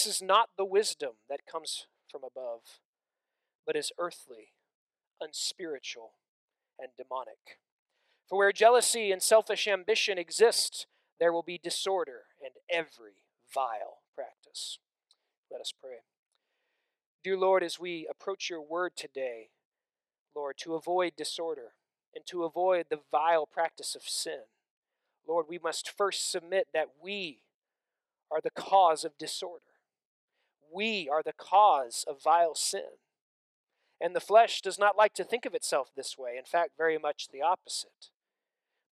[0.00, 2.62] This is not the wisdom that comes from above,
[3.66, 4.54] but is earthly,
[5.20, 6.12] unspiritual,
[6.78, 7.58] and demonic.
[8.26, 10.86] For where jealousy and selfish ambition exist,
[11.18, 14.78] there will be disorder and every vile practice.
[15.50, 15.98] Let us pray.
[17.22, 19.50] Dear Lord, as we approach your word today,
[20.34, 21.72] Lord, to avoid disorder
[22.14, 24.44] and to avoid the vile practice of sin,
[25.28, 27.42] Lord, we must first submit that we
[28.30, 29.64] are the cause of disorder.
[30.72, 32.98] We are the cause of vile sin.
[34.00, 36.98] And the flesh does not like to think of itself this way, in fact, very
[36.98, 38.10] much the opposite.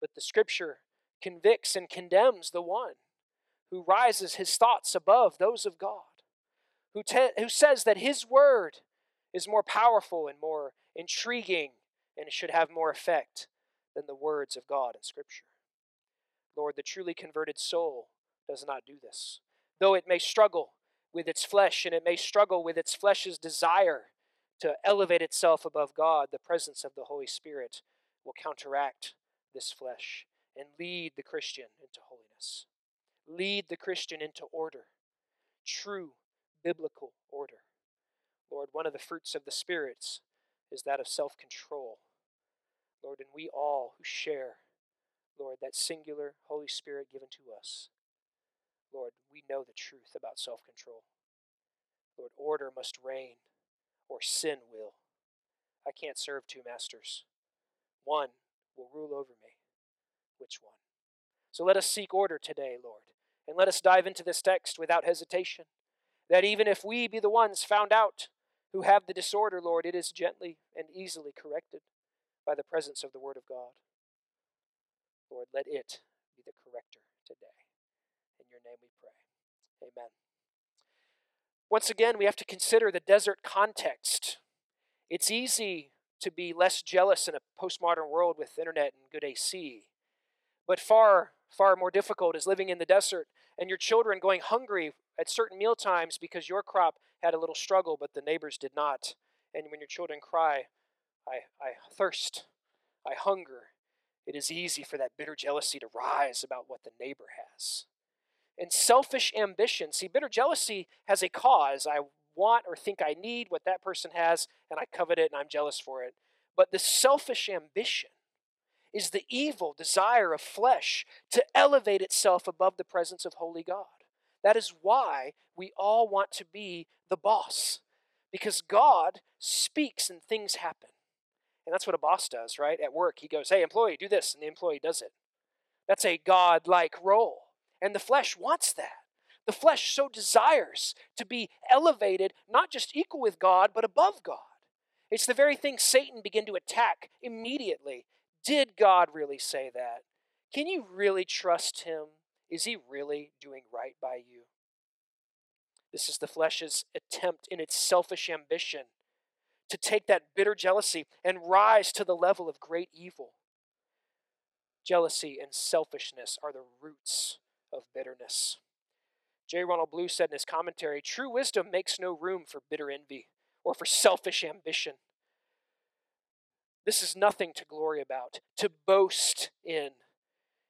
[0.02, 0.80] But the scripture
[1.22, 2.94] convicts and condemns the one
[3.72, 6.02] who rises his thoughts above those of God,
[6.94, 8.78] who, te- who says that his word
[9.34, 11.72] is more powerful and more intriguing
[12.18, 13.48] and should have more effect
[13.96, 15.44] than the words of God in Scripture.
[16.56, 18.08] Lord, the truly converted soul
[18.50, 19.42] does not do this.
[19.80, 20.70] Though it may struggle
[21.14, 24.06] with its flesh and it may struggle with its flesh's desire
[24.60, 27.82] to elevate itself above God, the presence of the Holy Spirit
[28.26, 29.14] will counteract
[29.54, 32.66] this flesh and lead the Christian into holiness.
[33.28, 34.86] Lead the Christian into order,
[35.66, 36.12] true
[36.64, 37.62] biblical order.
[38.52, 40.22] Lord, one of the fruits of the spirits
[40.72, 42.00] is that of self control.
[43.04, 44.58] Lord, and we all who share,
[45.40, 47.90] Lord, that singular Holy Spirit given to us,
[48.94, 51.04] Lord, we know the truth about self control.
[52.18, 53.36] Lord, order must reign,
[54.10, 54.94] or sin will.
[55.88, 57.24] I can't serve two masters.
[58.04, 58.30] One
[58.76, 59.58] will rule over me.
[60.40, 60.74] Which one?
[61.52, 63.02] So let us seek order today, Lord,
[63.48, 65.66] and let us dive into this text without hesitation.
[66.30, 68.28] That even if we be the ones found out
[68.74, 71.82] who have the disorder, Lord, it is gently and easily corrected
[72.46, 73.72] by the presence of the Word of God.
[75.32, 76.00] Lord, let it
[76.36, 77.57] be the corrector today.
[78.68, 79.90] Name we pray.
[79.96, 80.10] Amen.
[81.70, 84.40] Once again, we have to consider the desert context.
[85.10, 89.84] It's easy to be less jealous in a postmodern world with internet and good AC.
[90.68, 93.28] But far, far more difficult is living in the desert
[93.58, 97.56] and your children going hungry at certain meal times because your crop had a little
[97.56, 99.16] struggle, but the neighbors did not.
[99.54, 100.64] And when your children cry,
[101.28, 102.48] I, I thirst,
[103.08, 103.72] I hunger,
[104.26, 107.86] it is easy for that bitter jealousy to rise about what the neighbor has.
[108.60, 109.94] And selfish ambition.
[109.94, 111.86] See, bitter jealousy has a cause.
[111.86, 112.00] I
[112.36, 115.50] want or think I need what that person has, and I covet it and I'm
[115.50, 116.14] jealous for it.
[116.56, 118.10] But the selfish ambition
[118.94, 123.86] is the evil desire of flesh to elevate itself above the presence of holy God.
[124.44, 127.80] That is why we all want to be the boss,
[128.32, 130.90] because God speaks and things happen.
[131.66, 132.80] And that's what a boss does, right?
[132.82, 135.12] At work, he goes, Hey, employee, do this, and the employee does it.
[135.88, 137.47] That's a God like role.
[137.82, 139.04] And the flesh wants that.
[139.46, 144.40] The flesh so desires to be elevated, not just equal with God, but above God.
[145.10, 148.06] It's the very thing Satan began to attack immediately.
[148.44, 150.04] Did God really say that?
[150.54, 152.06] Can you really trust him?
[152.50, 154.44] Is he really doing right by you?
[155.94, 158.82] This is the flesh's attempt in its selfish ambition
[159.70, 163.32] to take that bitter jealousy and rise to the level of great evil.
[164.86, 167.40] Jealousy and selfishness are the roots
[167.74, 168.58] of bitterness.
[169.48, 169.64] J.
[169.64, 173.28] Ronald Blue said in his commentary True wisdom makes no room for bitter envy
[173.64, 174.94] or for selfish ambition.
[176.86, 179.90] This is nothing to glory about, to boast in.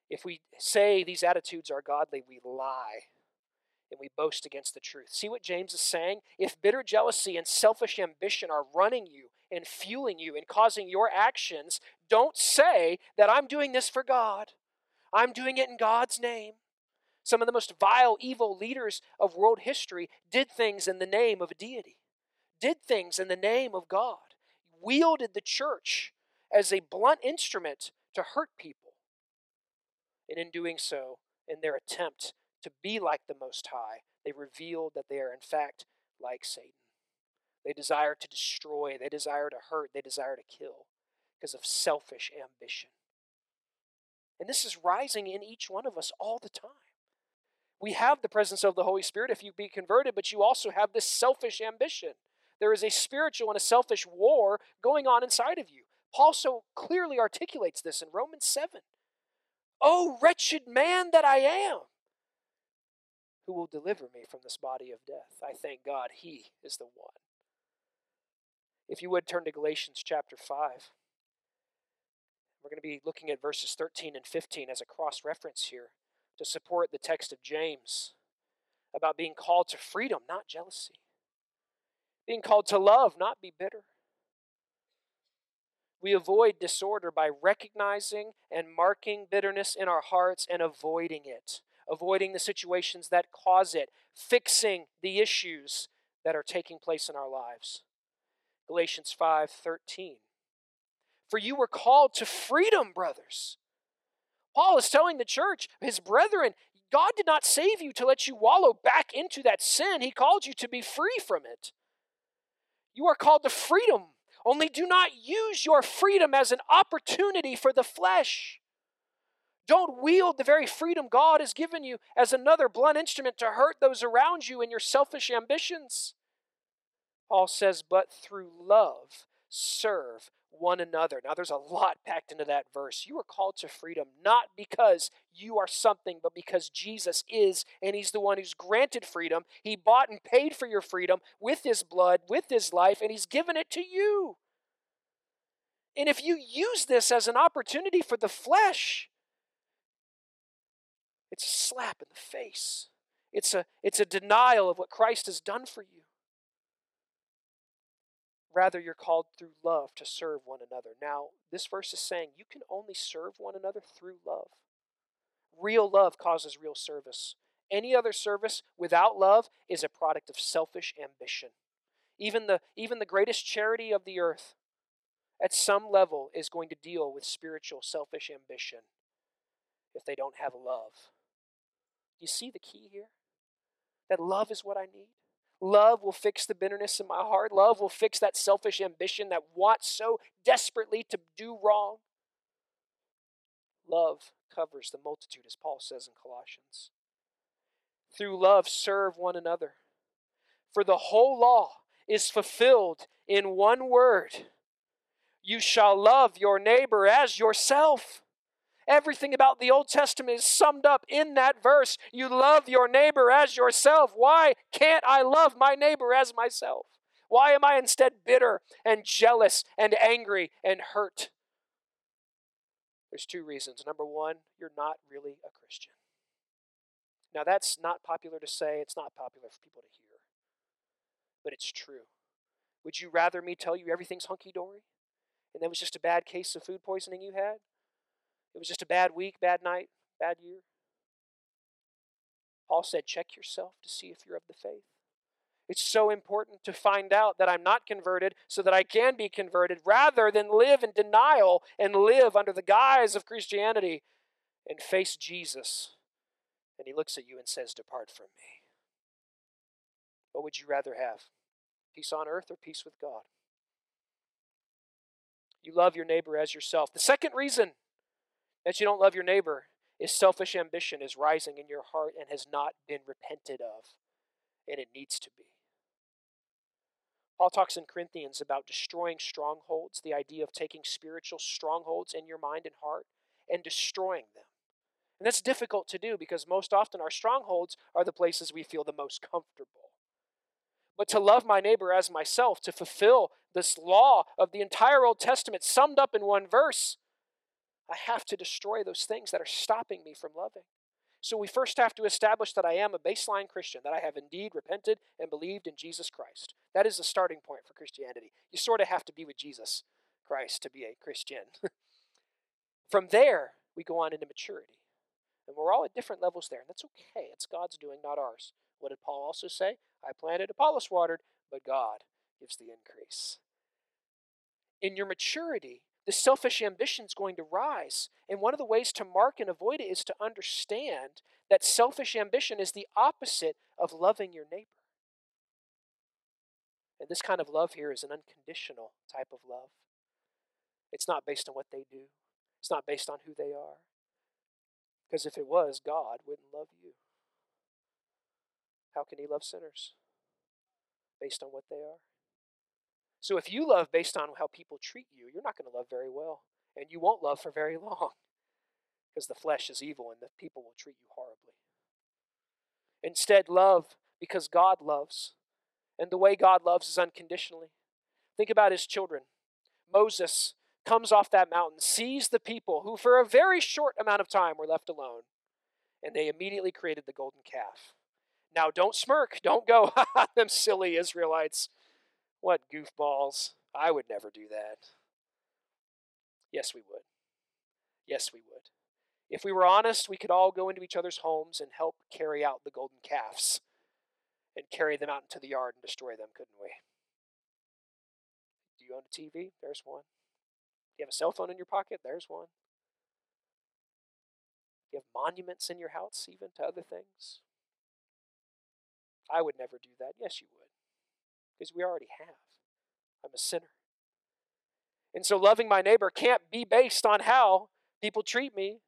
[0.10, 3.02] If we say these attitudes are godly, we lie
[3.92, 5.10] and we boast against the truth.
[5.10, 6.20] See what James is saying?
[6.38, 11.10] If bitter jealousy and selfish ambition are running you and fueling you and causing your
[11.14, 14.54] actions, don't say that I'm doing this for God.
[15.14, 16.54] I'm doing it in God's name.
[17.28, 21.42] Some of the most vile, evil leaders of world history did things in the name
[21.42, 21.98] of a deity,
[22.62, 24.34] did things in the name of God,
[24.82, 26.14] wielded the church
[26.56, 28.94] as a blunt instrument to hurt people.
[30.30, 31.18] And in doing so,
[31.50, 32.32] in their attempt
[32.64, 35.86] to be like the Most High, they revealed that they are in fact
[36.24, 36.72] like Satan.
[37.66, 40.86] They desire to destroy, they desire to hurt, they desire to kill
[41.38, 42.92] because of selfish ambition.
[44.40, 46.87] And this is rising in each one of us all the time.
[47.82, 50.72] We have the presence of the Holy Spirit if you be converted, but you also
[50.72, 52.14] have this selfish ambition.
[52.60, 55.84] There is a spiritual and a selfish war going on inside of you.
[56.16, 58.82] Paul so clearly articulates this in Romans 7.
[59.80, 61.82] Oh, wretched man that I am!
[63.46, 65.38] Who will deliver me from this body of death?
[65.44, 67.14] I thank God he is the one.
[68.90, 70.58] If you would turn to Galatians chapter 5.
[72.64, 75.92] We're going to be looking at verses 13 and 15 as a cross reference here
[76.38, 78.14] to support the text of James.
[78.96, 80.96] about being called to freedom, not jealousy.
[82.26, 83.84] Being called to love, not be bitter.
[86.02, 92.34] We avoid disorder by recognizing and marking bitterness in our hearts and avoiding it, avoiding
[92.34, 95.90] the situations that cause it, fixing the issues
[96.24, 97.84] that are taking place in our lives.
[98.68, 100.18] Galatians 5:13.
[101.30, 103.58] For you were called to freedom, brothers.
[104.58, 106.54] Paul is telling the church, his brethren,
[106.92, 110.02] God did not save you to let you wallow back into that sin.
[110.02, 111.74] He called you to be free from it.
[112.96, 114.06] You are called to freedom.
[114.44, 118.60] Only do not use your freedom as an opportunity for the flesh.
[119.68, 123.76] Don't wield the very freedom God has given you as another blunt instrument to hurt
[123.80, 126.16] those around you in your selfish ambitions.
[127.30, 131.22] Paul says, but through love, serve one another.
[131.24, 133.06] Now, there's a lot packed into that verse.
[133.08, 137.96] You are called to freedom not because you are something, but because Jesus is, and
[137.96, 139.44] He's the one who's granted freedom.
[139.64, 143.26] He bought and paid for your freedom with His blood, with His life, and He's
[143.26, 144.38] given it to you.
[145.96, 149.10] And if you use this as an opportunity for the flesh,
[151.32, 152.90] it's a slap in the face.
[153.34, 156.04] It's a, it's a denial of what Christ has done for you.
[158.54, 160.92] Rather, you're called through love to serve one another.
[161.02, 164.48] Now, this verse is saying you can only serve one another through love.
[165.60, 167.36] Real love causes real service.
[167.72, 171.50] Any other service without love is a product of selfish ambition.
[172.20, 174.56] Even the, even the greatest charity of the earth,
[175.44, 178.80] at some level, is going to deal with spiritual selfish ambition
[179.94, 180.94] if they don't have love.
[182.20, 183.10] You see the key here?
[184.10, 185.10] That love is what I need.
[185.60, 187.52] Love will fix the bitterness in my heart.
[187.52, 191.98] Love will fix that selfish ambition that wants so desperately to do wrong.
[193.90, 196.92] Love covers the multitude, as Paul says in Colossians.
[198.16, 199.74] Through love, serve one another.
[200.74, 201.70] For the whole law
[202.08, 204.32] is fulfilled in one word
[205.44, 208.22] You shall love your neighbor as yourself.
[208.88, 211.98] Everything about the Old Testament is summed up in that verse.
[212.14, 214.14] You love your neighbor as yourself.
[214.16, 216.86] Why can't I love my neighbor as myself?
[217.30, 221.30] Why am I instead bitter and jealous and angry and hurt?
[223.12, 223.84] There's two reasons.
[223.86, 225.92] Number one, you're not really a Christian.
[227.36, 230.18] Now, that's not popular to say, it's not popular for people to hear,
[231.44, 232.08] but it's true.
[232.86, 234.80] Would you rather me tell you everything's hunky dory
[235.54, 237.58] and that was just a bad case of food poisoning you had?
[238.56, 239.90] It was just a bad week, bad night,
[240.20, 240.60] bad year.
[242.68, 244.84] Paul said, check yourself to see if you're of the faith.
[245.70, 249.30] It's so important to find out that I'm not converted so that I can be
[249.30, 254.04] converted rather than live in denial and live under the guise of Christianity
[254.68, 255.96] and face Jesus.
[256.80, 258.64] And he looks at you and says, Depart from me.
[260.32, 261.24] What would you rather have?
[261.94, 263.22] Peace on earth or peace with God?
[265.64, 266.94] You love your neighbor as yourself.
[266.94, 267.72] The second reason
[268.68, 269.64] that you don't love your neighbor
[269.98, 273.86] is selfish ambition is rising in your heart and has not been repented of,
[274.68, 275.46] and it needs to be.
[277.38, 282.38] Paul talks in Corinthians about destroying strongholds, the idea of taking spiritual strongholds in your
[282.38, 283.06] mind and heart
[283.50, 284.44] and destroying them.
[285.18, 288.84] And that's difficult to do because most often our strongholds are the places we feel
[288.84, 289.92] the most comfortable.
[290.98, 295.22] But to love my neighbor as myself, to fulfill this law of the entire Old
[295.22, 296.98] Testament summed up in one verse,
[297.90, 300.64] I have to destroy those things that are stopping me from loving.
[301.22, 304.16] So we first have to establish that I am a baseline Christian, that I have
[304.16, 306.54] indeed repented and believed in Jesus Christ.
[306.76, 308.32] That is the starting point for Christianity.
[308.52, 309.84] You sort of have to be with Jesus
[310.28, 311.44] Christ to be a Christian.
[312.92, 314.80] From there, we go on into maturity.
[315.48, 317.28] And we're all at different levels there, and that's okay.
[317.34, 318.52] It's God's doing, not ours.
[318.80, 319.78] What did Paul also say?
[320.04, 322.04] I planted, Apollos watered, but God
[322.40, 323.38] gives the increase.
[324.82, 328.10] In your maturity, the selfish ambition is going to rise.
[328.30, 332.16] And one of the ways to mark and avoid it is to understand that selfish
[332.16, 334.70] ambition is the opposite of loving your neighbor.
[337.00, 339.70] And this kind of love here is an unconditional type of love.
[340.94, 342.08] It's not based on what they do,
[342.60, 343.78] it's not based on who they are.
[345.10, 346.92] Because if it was, God wouldn't love you.
[348.96, 349.94] How can He love sinners?
[351.22, 352.00] Based on what they are.
[353.22, 355.88] So if you love based on how people treat you, you're not going to love
[355.90, 356.44] very well.
[356.76, 358.12] And you won't love for very long
[359.14, 361.54] because the flesh is evil and the people will treat you horribly.
[363.04, 363.86] Instead, love
[364.20, 365.34] because God loves.
[366.00, 367.68] And the way God loves is unconditionally.
[368.36, 369.24] Think about his children.
[369.92, 370.54] Moses
[370.86, 374.56] comes off that mountain, sees the people who, for a very short amount of time,
[374.58, 375.22] were left alone,
[376.04, 377.94] and they immediately created the golden calf.
[378.56, 379.40] Now, don't smirk.
[379.44, 381.70] Don't go, ha, ha, them silly Israelites.
[382.48, 383.56] What goofballs.
[383.76, 384.92] I would never do that.
[386.50, 387.02] Yes, we would.
[388.08, 388.70] Yes, we would.
[389.30, 392.46] If we were honest, we could all go into each other's homes and help carry
[392.46, 393.60] out the golden calves
[394.56, 396.70] and carry them out into the yard and destroy them, couldn't we?
[398.80, 399.52] Do you own a TV?
[399.62, 400.04] There's one.
[400.04, 402.00] Do you have a cell phone in your pocket?
[402.02, 402.48] There's one.
[404.90, 407.42] Do you have monuments in your house, even to other things?
[409.30, 410.14] I would never do that.
[410.18, 410.68] Yes, you would.
[411.58, 412.36] Because we already have.
[413.24, 413.70] I'm a sinner.
[415.14, 417.70] And so loving my neighbor can't be based on how
[418.02, 418.80] people treat me.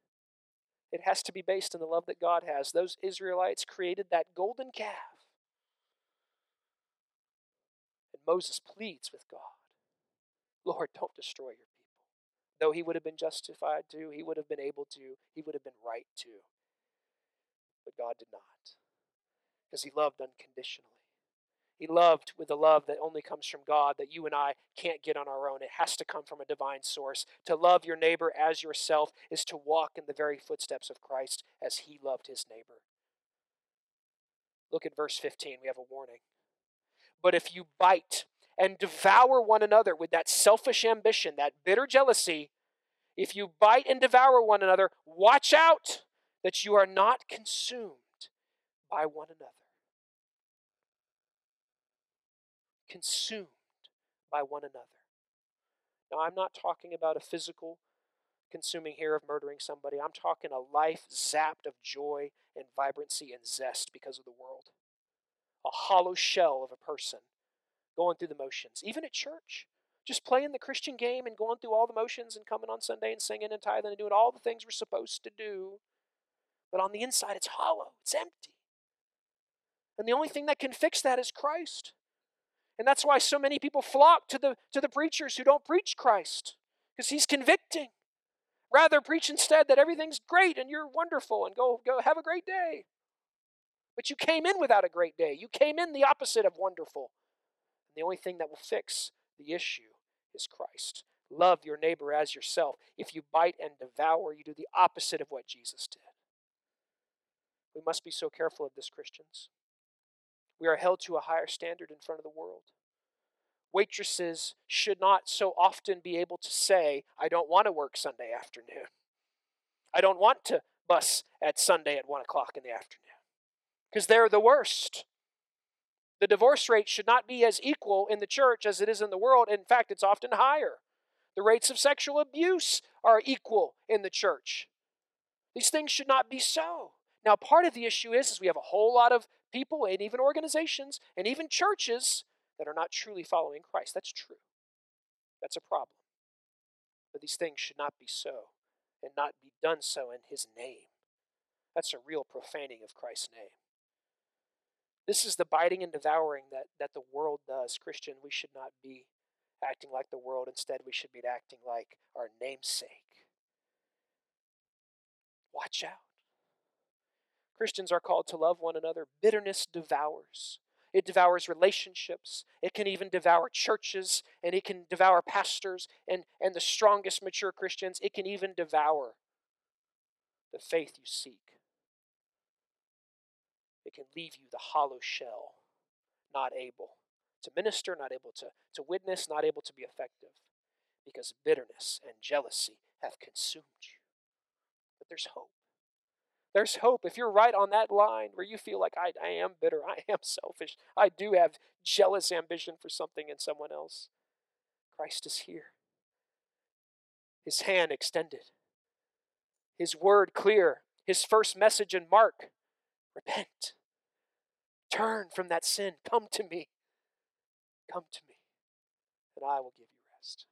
[0.91, 2.71] It has to be based on the love that God has.
[2.71, 5.25] Those Israelites created that golden calf.
[8.13, 9.39] And Moses pleads with God
[10.65, 11.79] Lord, don't destroy your people.
[12.59, 15.55] Though he would have been justified to, he would have been able to, he would
[15.55, 16.29] have been right to.
[17.85, 18.75] But God did not.
[19.65, 20.98] Because he loved unconditionally.
[21.79, 25.01] He loved with a love that only comes from God, that you and I can't
[25.01, 25.63] get on our own.
[25.63, 27.25] It has to come from a divine source.
[27.45, 31.45] To love your neighbor as yourself is to walk in the very footsteps of Christ
[31.65, 32.81] as he loved his neighbor.
[34.73, 35.57] Look at verse 15.
[35.61, 36.19] We have a warning.
[37.23, 38.25] But if you bite
[38.57, 42.51] and devour one another with that selfish ambition, that bitter jealousy,
[43.15, 46.01] if you bite and devour one another, watch out
[46.43, 47.93] that you are not consumed
[48.91, 49.51] by one another.
[52.89, 53.47] Consumed
[54.31, 54.85] by one another.
[56.11, 57.77] Now, I'm not talking about a physical
[58.51, 59.97] consuming here of murdering somebody.
[60.01, 64.69] I'm talking a life zapped of joy and vibrancy and zest because of the world.
[65.65, 67.19] A hollow shell of a person
[67.95, 69.67] going through the motions, even at church.
[70.07, 73.11] Just playing the Christian game and going through all the motions and coming on Sunday
[73.11, 75.73] and singing and tithing and doing all the things we're supposed to do.
[76.71, 78.55] But on the inside, it's hollow, it's empty.
[79.97, 81.93] And the only thing that can fix that is Christ.
[82.79, 85.95] And that's why so many people flock to the, to the preachers who don't preach
[85.97, 86.55] Christ,
[86.95, 87.89] because he's convicting.
[88.73, 92.45] Rather, preach instead that everything's great and you're wonderful and go, go have a great
[92.45, 92.85] day.
[93.95, 95.35] But you came in without a great day.
[95.37, 97.11] You came in the opposite of wonderful.
[97.89, 99.91] And the only thing that will fix the issue
[100.33, 101.03] is Christ.
[101.29, 102.75] Love your neighbor as yourself.
[102.97, 106.01] If you bite and devour, you do the opposite of what Jesus did.
[107.75, 109.49] We must be so careful of this, Christians.
[110.59, 112.63] We are held to a higher standard in front of the world.
[113.73, 118.31] Waitresses should not so often be able to say, I don't want to work Sunday
[118.35, 118.87] afternoon.
[119.93, 123.05] I don't want to bus at Sunday at 1 o'clock in the afternoon.
[123.91, 125.05] Because they're the worst.
[126.19, 129.09] The divorce rate should not be as equal in the church as it is in
[129.09, 129.47] the world.
[129.49, 130.79] In fact, it's often higher.
[131.35, 134.67] The rates of sexual abuse are equal in the church.
[135.55, 136.91] These things should not be so.
[137.25, 140.01] Now, part of the issue is, is we have a whole lot of people and
[140.01, 142.23] even organizations and even churches
[142.57, 143.93] that are not truly following Christ.
[143.93, 144.37] That's true.
[145.41, 145.95] That's a problem.
[147.11, 148.51] But these things should not be so
[149.01, 150.89] and not be done so in His name.
[151.75, 153.51] That's a real profaning of Christ's name.
[155.07, 157.79] This is the biting and devouring that, that the world does.
[157.81, 159.05] Christian, we should not be
[159.63, 160.47] acting like the world.
[160.49, 162.89] Instead, we should be acting like our namesake.
[165.53, 166.08] Watch out.
[167.59, 169.07] Christians are called to love one another.
[169.21, 170.59] Bitterness devours.
[170.93, 172.45] It devours relationships.
[172.63, 177.51] It can even devour churches, and it can devour pastors and, and the strongest mature
[177.51, 177.99] Christians.
[178.01, 179.15] It can even devour
[180.53, 181.59] the faith you seek.
[183.85, 185.55] It can leave you the hollow shell,
[186.33, 186.91] not able
[187.43, 190.29] to minister, not able to, to witness, not able to be effective,
[191.05, 193.99] because bitterness and jealousy have consumed you.
[194.97, 195.51] But there's hope.
[196.53, 197.01] There's hope.
[197.03, 200.11] If you're right on that line where you feel like I, I am bitter, I
[200.11, 201.53] am selfish, I do have
[201.83, 204.09] jealous ambition for something in someone else,
[204.97, 205.73] Christ is here.
[207.45, 208.45] His hand extended,
[209.77, 212.49] His word clear, His first message in Mark
[213.15, 213.73] repent.
[214.91, 215.93] Turn from that sin.
[216.09, 216.67] Come to me.
[217.91, 218.35] Come to me,
[219.35, 220.45] and I will give you rest.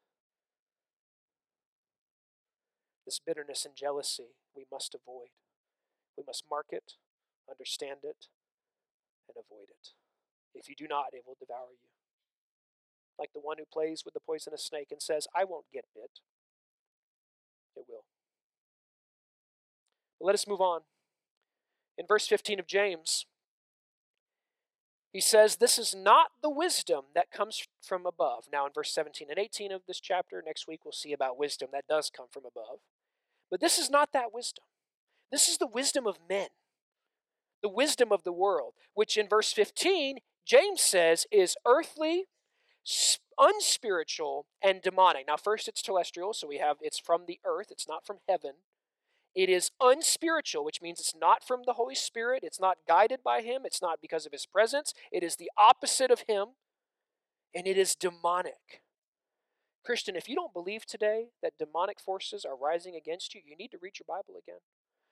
[3.05, 5.29] This bitterness and jealousy we must avoid.
[6.17, 6.93] We must mark it,
[7.49, 8.27] understand it,
[9.27, 9.89] and avoid it.
[10.55, 11.89] If you do not, it will devour you.
[13.19, 16.19] Like the one who plays with the poisonous snake and says, I won't get bit.
[17.75, 18.05] It will.
[20.19, 20.81] But let us move on.
[21.97, 23.25] In verse 15 of James,
[25.13, 28.45] he says, This is not the wisdom that comes from above.
[28.51, 31.69] Now, in verse 17 and 18 of this chapter, next week we'll see about wisdom
[31.73, 32.79] that does come from above.
[33.49, 34.65] But this is not that wisdom.
[35.31, 36.47] This is the wisdom of men.
[37.61, 42.25] the wisdom of the world, which in verse 15, James says is earthly,
[43.37, 45.25] unspiritual, and demonic.
[45.27, 48.53] Now, first it's terrestrial, so we have it's from the earth, it's not from heaven.
[49.35, 53.41] It is unspiritual, which means it's not from the Holy Spirit, it's not guided by
[53.41, 56.49] Him, it's not because of His presence, it is the opposite of Him,
[57.53, 58.81] and it is demonic.
[59.83, 63.71] Christian, if you don't believe today that demonic forces are rising against you, you need
[63.71, 64.59] to read your Bible again.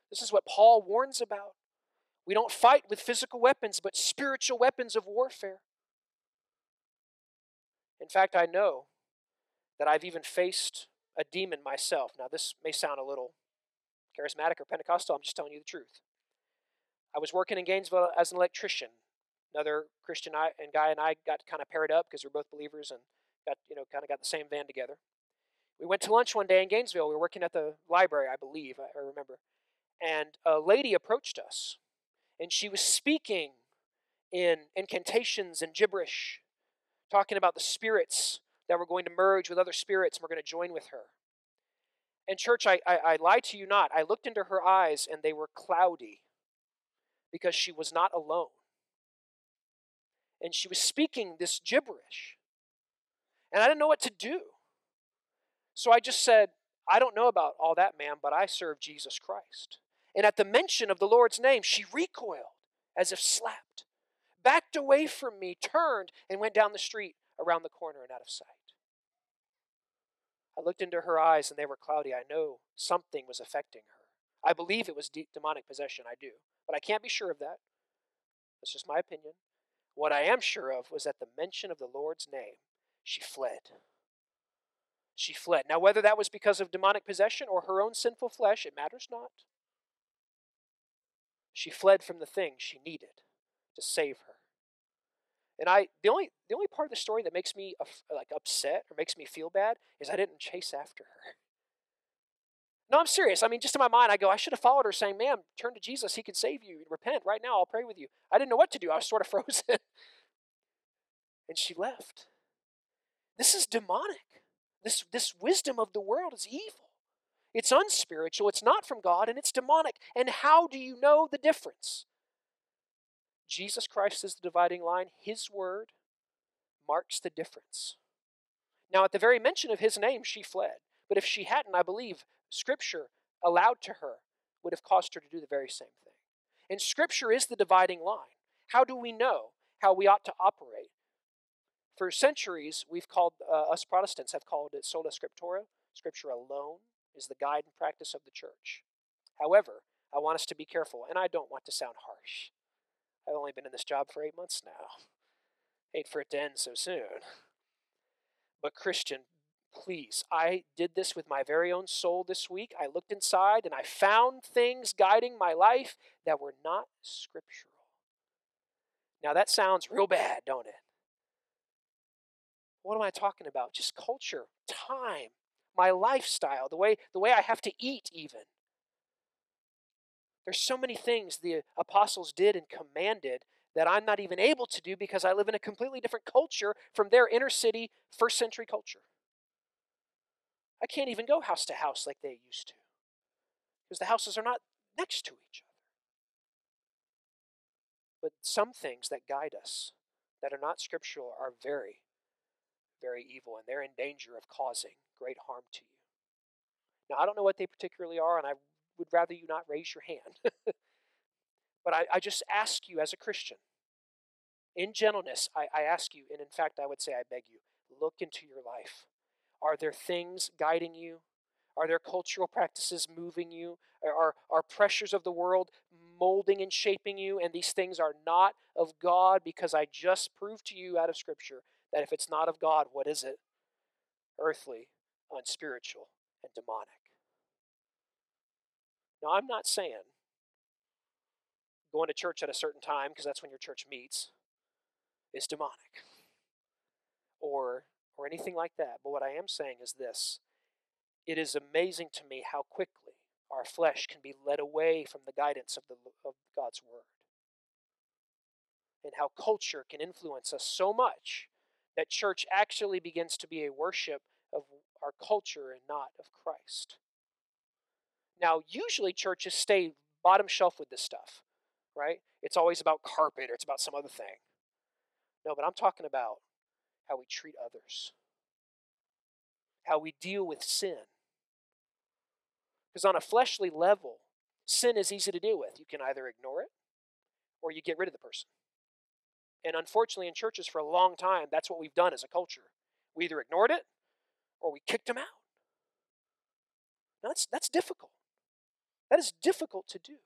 [0.10, 1.54] This is what Paul warns about.
[2.28, 5.60] We don't fight with physical weapons, but spiritual weapons of warfare.
[8.02, 8.86] In fact, I know
[9.80, 10.88] that I've even faced
[11.20, 12.14] a demon myself.
[12.18, 13.34] Now, this may sound a little
[14.18, 16.02] charismatic or Pentecostal, I'm just telling you the truth.
[17.16, 18.90] I was working in Gainesville as an electrician.
[19.54, 22.92] Another Christian and guy and I got kind of paired up because we're both believers
[22.92, 23.00] and
[23.48, 24.98] got, you know, kind of got the same van together.
[25.80, 27.08] We went to lunch one day in Gainesville.
[27.08, 29.38] We were working at the library, I believe, I remember.
[30.06, 31.78] And a lady approached us
[32.40, 33.54] and she was speaking
[34.32, 36.42] in incantations and gibberish,
[37.12, 40.44] talking about the spirits that were going to merge with other spirits and we're going
[40.44, 41.06] to join with her.
[42.28, 43.92] And, church, I, I, I lie to you not.
[43.96, 46.22] I looked into her eyes and they were cloudy
[47.32, 48.48] because she was not alone.
[50.42, 52.38] And she was speaking this gibberish.
[53.54, 54.40] And I didn't know what to do.
[55.76, 56.50] So I just said,
[56.92, 59.78] I don't know about all that, ma'am, but I serve Jesus Christ.
[60.16, 62.56] And at the mention of the Lord's name, she recoiled
[62.98, 63.84] as if slapped,
[64.44, 68.22] backed away from me, turned, and went down the street around the corner and out
[68.22, 68.48] of sight.
[70.58, 72.14] I looked into her eyes and they were cloudy.
[72.14, 74.50] I know something was affecting her.
[74.50, 76.32] I believe it was de- demonic possession, I do.
[76.66, 77.58] But I can't be sure of that.
[78.62, 79.34] That's just my opinion.
[79.96, 82.56] What I am sure of was at the mention of the Lord's name,
[83.04, 83.60] she fled.
[85.16, 85.64] She fled.
[85.70, 89.08] Now, whether that was because of demonic possession or her own sinful flesh, it matters
[89.10, 89.32] not.
[91.56, 93.22] She fled from the thing she needed
[93.78, 94.34] to save her.
[95.58, 97.76] And I, the only, the only part of the story that makes me
[98.14, 101.36] like upset or makes me feel bad is I didn't chase after her.
[102.92, 103.42] No, I'm serious.
[103.42, 105.38] I mean, just in my mind, I go, I should have followed her saying, ma'am,
[105.60, 106.16] turn to Jesus.
[106.16, 106.84] He can save you.
[106.90, 107.54] Repent right now.
[107.54, 108.08] I'll pray with you.
[108.32, 108.92] I didn't know what to do.
[108.92, 109.78] I was sort of frozen.
[111.48, 112.28] and she left.
[113.38, 114.44] This is demonic.
[114.84, 116.85] This, this wisdom of the world is evil.
[117.56, 119.96] It's unspiritual, it's not from God, and it's demonic.
[120.14, 122.06] And how do you know the difference?
[123.48, 125.06] Jesus Christ is the dividing line.
[125.22, 125.94] His word
[126.86, 127.96] marks the difference.
[128.94, 130.82] Now, at the very mention of his name, she fled.
[131.08, 133.06] But if she hadn't, I believe Scripture
[133.42, 134.16] allowed to her
[134.62, 136.14] would have caused her to do the very same thing.
[136.70, 138.36] And Scripture is the dividing line.
[138.68, 140.92] How do we know how we ought to operate?
[141.98, 145.62] For centuries, we've called, uh, us Protestants have called it sola scriptura,
[145.94, 146.80] Scripture alone
[147.18, 148.84] is the guide and practice of the church.
[149.40, 152.52] However, I want us to be careful, and I don't want to sound harsh.
[153.28, 155.04] I've only been in this job for eight months now.
[155.94, 157.22] Hate for it to end so soon.
[158.62, 159.22] But, Christian,
[159.74, 162.74] please, I did this with my very own soul this week.
[162.80, 167.72] I looked inside and I found things guiding my life that were not scriptural.
[169.24, 170.76] Now, that sounds real bad, don't it?
[172.84, 173.74] What am I talking about?
[173.74, 175.30] Just culture, time,
[175.78, 178.42] my lifestyle, the way, the way I have to eat, even.
[180.46, 183.42] There's so many things the apostles did and commanded
[183.76, 186.76] that I'm not even able to do because I live in a completely different culture
[186.94, 189.00] from their inner city, first century culture.
[190.82, 192.74] I can't even go house to house like they used to
[193.88, 194.62] because the houses are not
[194.98, 195.74] next to each other.
[198.22, 199.92] But some things that guide us
[200.42, 202.00] that are not scriptural are very,
[203.02, 205.96] very evil, and they're in danger of causing great harm to you.
[207.10, 208.54] Now, I don't know what they particularly are, and I
[208.98, 210.54] would rather you not raise your hand.
[211.86, 213.58] but I, I, just ask you as a Christian,
[214.76, 217.60] in gentleness, I, I ask you, and in fact, I would say, I beg you,
[218.02, 219.06] look into your life.
[219.62, 221.20] Are there things guiding you?
[221.78, 223.78] Are there cultural practices moving you?
[224.04, 225.70] Are, are pressures of the world
[226.20, 227.40] molding and shaping you?
[227.40, 231.18] And these things are not of God because I just proved to you out of
[231.18, 231.62] Scripture
[231.96, 233.38] that if it's not of God, what is it?
[234.40, 234.90] Earthly,
[235.32, 236.10] unspiritual,
[236.44, 237.00] and demonic.
[239.24, 240.04] Now, I'm not saying
[241.94, 244.32] going to church at a certain time, because that's when your church meets,
[245.34, 246.04] is demonic
[247.40, 247.86] or,
[248.18, 248.98] or anything like that.
[249.02, 250.42] But what I am saying is this
[251.26, 253.14] it is amazing to me how quickly
[253.50, 255.96] our flesh can be led away from the guidance of, the,
[256.28, 257.06] of God's Word.
[259.06, 261.48] And how culture can influence us so much
[261.98, 264.22] that church actually begins to be a worship
[264.54, 264.64] of
[265.04, 266.98] our culture and not of Christ.
[268.42, 271.42] Now, usually churches stay bottom shelf with this stuff.
[271.96, 272.20] right?
[272.42, 274.38] It's always about carpet or it's about some other thing.
[275.46, 276.38] No, but I'm talking about
[277.10, 278.14] how we treat others,
[279.86, 280.98] how we deal with sin.
[282.94, 284.20] Because on a fleshly level,
[284.66, 285.80] sin is easy to deal with.
[285.80, 286.70] You can either ignore it
[287.62, 288.48] or you get rid of the person.
[289.66, 292.70] And unfortunately, in churches for a long time, that's what we've done as a culture.
[293.16, 293.84] We either ignored it
[294.62, 295.42] or we kicked them out.
[297.24, 298.12] That's, that's difficult.
[299.10, 300.18] That is difficult to do,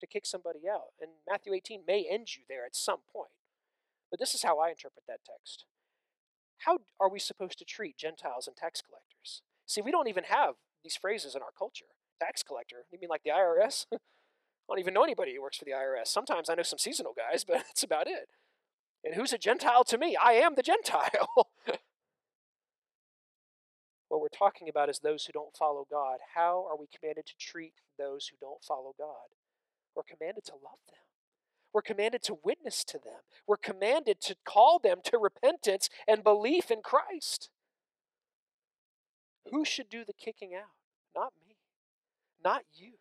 [0.00, 0.92] to kick somebody out.
[1.00, 3.30] And Matthew 18 may end you there at some point.
[4.10, 5.64] But this is how I interpret that text.
[6.58, 9.42] How are we supposed to treat Gentiles and tax collectors?
[9.66, 11.86] See, we don't even have these phrases in our culture.
[12.20, 13.86] Tax collector, you mean like the IRS?
[13.92, 13.98] I
[14.68, 16.08] don't even know anybody who works for the IRS.
[16.08, 18.28] Sometimes I know some seasonal guys, but that's about it.
[19.06, 20.16] And who's a Gentile to me?
[20.20, 21.28] I am the Gentile.
[24.08, 26.18] what we're talking about is those who don't follow God.
[26.34, 29.28] How are we commanded to treat those who don't follow God?
[29.94, 30.98] We're commanded to love them.
[31.72, 33.20] We're commanded to witness to them.
[33.46, 37.48] We're commanded to call them to repentance and belief in Christ.
[39.52, 40.74] Who should do the kicking out?
[41.14, 41.54] Not me,
[42.42, 42.94] not you.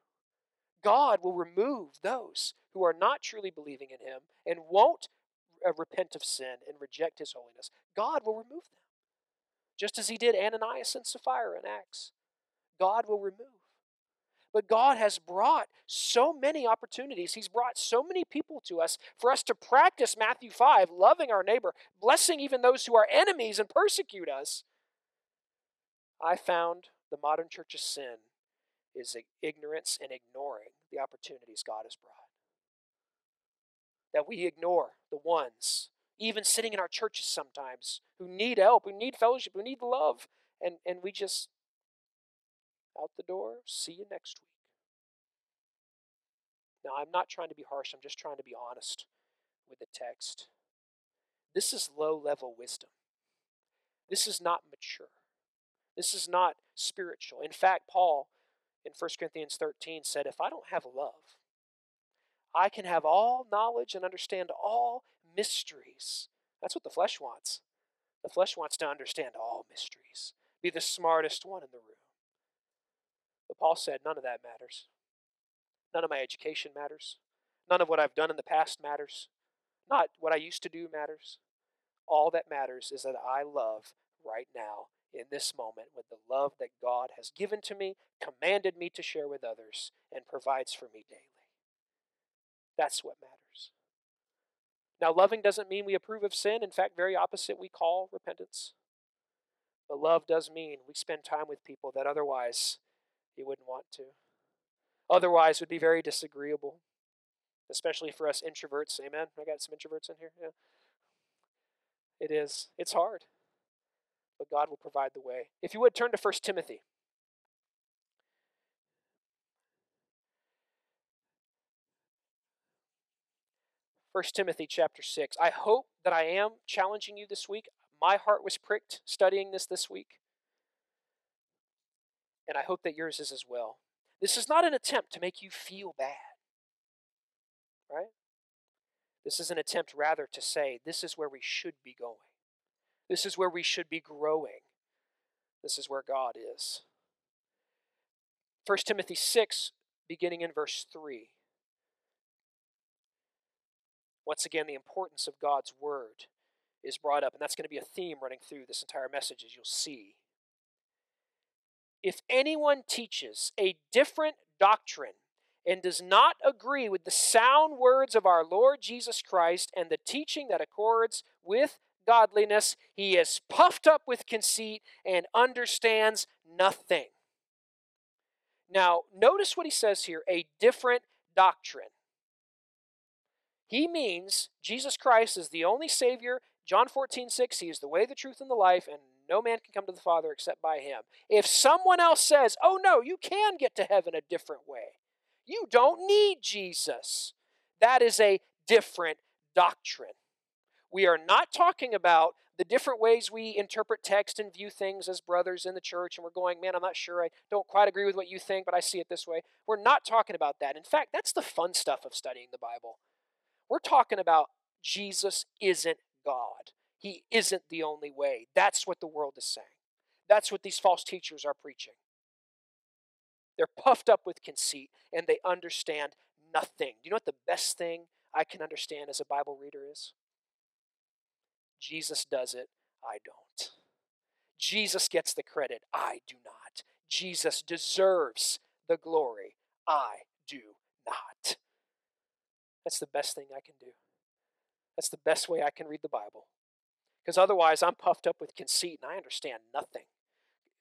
[0.84, 5.08] God will remove those who are not truly believing in Him and won't
[5.65, 7.71] uh, repent of sin and reject His holiness.
[7.95, 8.84] God will remove them.
[9.78, 12.12] Just as He did Ananias and Sapphira in Acts.
[12.80, 13.62] God will remove.
[14.54, 17.34] But God has brought so many opportunities.
[17.34, 21.43] He's brought so many people to us for us to practice Matthew 5, loving our
[21.43, 24.63] neighbor, blessing even those who are enemies and persecute us.
[26.23, 28.17] I found the modern church's sin
[28.95, 32.35] is ignorance and ignoring the opportunities God has brought.
[34.15, 38.97] That we ignore the ones, even sitting in our churches sometimes, who need help, who
[38.97, 40.28] need fellowship, who need love,
[40.60, 41.49] and, and we just
[42.99, 43.58] out the door.
[43.65, 44.56] See you next week.
[46.86, 49.06] Now, I'm not trying to be harsh, I'm just trying to be honest
[49.69, 50.47] with the text.
[51.54, 52.89] This is low level wisdom.
[54.10, 55.08] This is not mature.
[55.97, 57.39] This is not spiritual.
[57.43, 58.28] In fact, Paul
[58.86, 61.35] in 1 Corinthians 13 said, If I don't have love,
[62.56, 65.04] I can have all knowledge and understand all
[65.36, 66.30] mysteries.
[66.62, 67.62] That's what the flesh wants.
[68.24, 71.98] The flesh wants to understand all mysteries, be the smartest one in the room.
[73.48, 74.88] But Paul said, none of that matters.
[75.94, 77.18] None of my education matters.
[77.70, 79.28] None of what I've done in the past matters.
[79.89, 81.38] Not what I used to do matters.
[82.08, 83.94] All that matters is that I love
[84.26, 88.76] right now, in this moment, with the love that God has given to me, commanded
[88.78, 91.35] me to share with others, and provides for me daily.
[92.77, 93.71] That's what matters.
[95.01, 96.63] Now, loving doesn't mean we approve of sin.
[96.63, 98.73] In fact, very opposite, we call repentance.
[99.89, 102.79] But love does mean we spend time with people that otherwise
[103.38, 104.03] you wouldn't want to.
[105.09, 106.79] Otherwise, would be very disagreeable,
[107.69, 108.99] especially for us introverts.
[108.99, 109.27] Amen.
[109.39, 110.31] I got some introverts in here.
[110.41, 110.49] Yeah.
[112.19, 112.69] It is.
[112.77, 113.25] It's hard.
[114.39, 115.49] But God will provide the way.
[115.61, 116.81] If you would turn to 1 Timothy.
[124.15, 125.36] First Timothy chapter 6.
[125.43, 127.67] I hope that I am challenging you this week.
[128.01, 130.21] My heart was pricked studying this this week
[132.47, 133.80] and I hope that yours is as well.
[134.21, 136.15] This is not an attempt to make you feel bad,
[137.91, 138.13] right?
[139.25, 142.15] This is an attempt rather to say, this is where we should be going.
[143.10, 144.62] This is where we should be growing.
[145.62, 146.84] This is where God is.
[148.65, 149.73] 1 Timothy 6,
[150.08, 151.32] beginning in verse 3.
[154.25, 156.25] Once again, the importance of God's word
[156.83, 159.43] is brought up, and that's going to be a theme running through this entire message,
[159.45, 160.15] as you'll see.
[162.03, 165.13] If anyone teaches a different doctrine
[165.65, 169.97] and does not agree with the sound words of our Lord Jesus Christ and the
[170.05, 177.07] teaching that accords with godliness, he is puffed up with conceit and understands nothing.
[178.69, 181.03] Now, notice what he says here a different
[181.35, 181.85] doctrine.
[183.67, 186.39] He means Jesus Christ is the only Savior.
[186.67, 188.99] John 14, 6, he is the way, the truth, and the life, and
[189.30, 191.01] no man can come to the Father except by him.
[191.30, 194.99] If someone else says, oh no, you can get to heaven a different way,
[195.45, 197.34] you don't need Jesus,
[197.82, 199.17] that is a different
[199.56, 200.10] doctrine.
[200.91, 205.19] We are not talking about the different ways we interpret text and view things as
[205.21, 208.06] brothers in the church, and we're going, man, I'm not sure, I don't quite agree
[208.06, 209.41] with what you think, but I see it this way.
[209.67, 210.78] We're not talking about that.
[210.78, 212.97] In fact, that's the fun stuff of studying the Bible.
[213.69, 214.49] We're talking about
[214.84, 216.71] Jesus isn't God.
[216.97, 218.47] He isn't the only way.
[218.56, 219.67] That's what the world is saying.
[220.30, 221.93] That's what these false teachers are preaching.
[223.58, 226.13] They're puffed up with conceit and they understand
[226.54, 226.95] nothing.
[227.01, 230.13] Do you know what the best thing I can understand as a Bible reader is?
[231.80, 232.69] Jesus does it,
[233.04, 233.71] I don't.
[234.58, 236.84] Jesus gets the credit, I do not.
[237.10, 239.56] Jesus deserves the glory,
[239.88, 240.60] I do
[241.06, 241.58] not.
[242.86, 243.88] That's the best thing I can do.
[244.95, 246.45] That's the best way I can read the Bible.
[247.24, 250.04] Because otherwise, I'm puffed up with conceit and I understand nothing.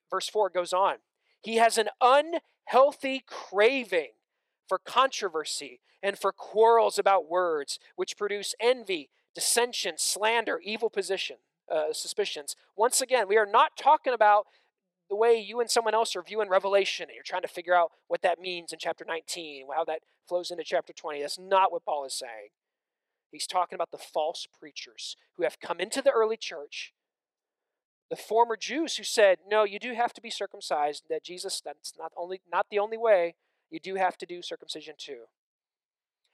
[0.09, 0.97] Verse 4 goes on
[1.41, 4.11] He has an unhealthy craving
[4.69, 11.37] for controversy and for quarrels about words, which produce envy, dissension, slander, evil position,
[11.71, 12.55] uh, suspicions.
[12.75, 14.45] Once again, we are not talking about
[15.09, 17.91] the way you and someone else are viewing Revelation, and you're trying to figure out
[18.07, 21.21] what that means in chapter 19, how that flows into chapter 20.
[21.21, 22.49] That's not what Paul is saying.
[23.31, 26.93] He's talking about the false preachers who have come into the early church,
[28.09, 31.03] the former Jews who said, "No, you do have to be circumcised.
[31.09, 33.35] That Jesus, that's not only not the only way.
[33.69, 35.27] You do have to do circumcision too."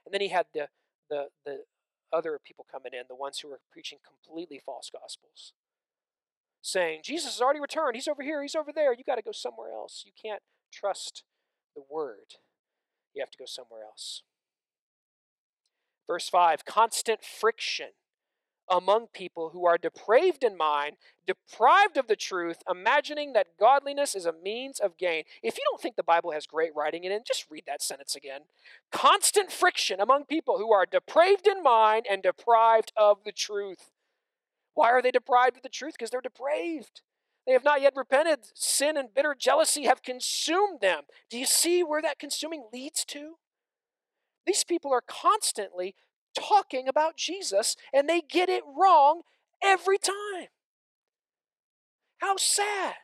[0.05, 0.69] And then he had the
[1.09, 1.65] the the
[2.11, 5.53] other people coming in, the ones who were preaching completely false gospels,
[6.61, 7.95] saying, Jesus has already returned.
[7.95, 8.41] He's over here.
[8.41, 8.93] He's over there.
[8.93, 10.03] You got to go somewhere else.
[10.05, 11.23] You can't trust
[11.75, 12.35] the word.
[13.13, 14.23] You have to go somewhere else.
[16.07, 17.89] Verse 5 constant friction
[18.69, 20.95] among people who are depraved in mind,
[21.27, 25.23] deprived of the truth, imagining that godliness is a means of gain.
[25.43, 28.15] If you don't think the Bible has great writing in it, just read that sentence
[28.15, 28.41] again.
[28.91, 33.91] Constant friction among people who are depraved in mind and deprived of the truth.
[34.73, 35.93] Why are they deprived of the truth?
[35.97, 37.01] Because they're depraved.
[37.45, 38.39] They have not yet repented.
[38.53, 41.03] Sin and bitter jealousy have consumed them.
[41.29, 43.35] Do you see where that consuming leads to?
[44.45, 45.95] These people are constantly
[46.37, 49.21] talking about Jesus and they get it wrong
[49.63, 50.49] every time.
[52.19, 52.95] How sad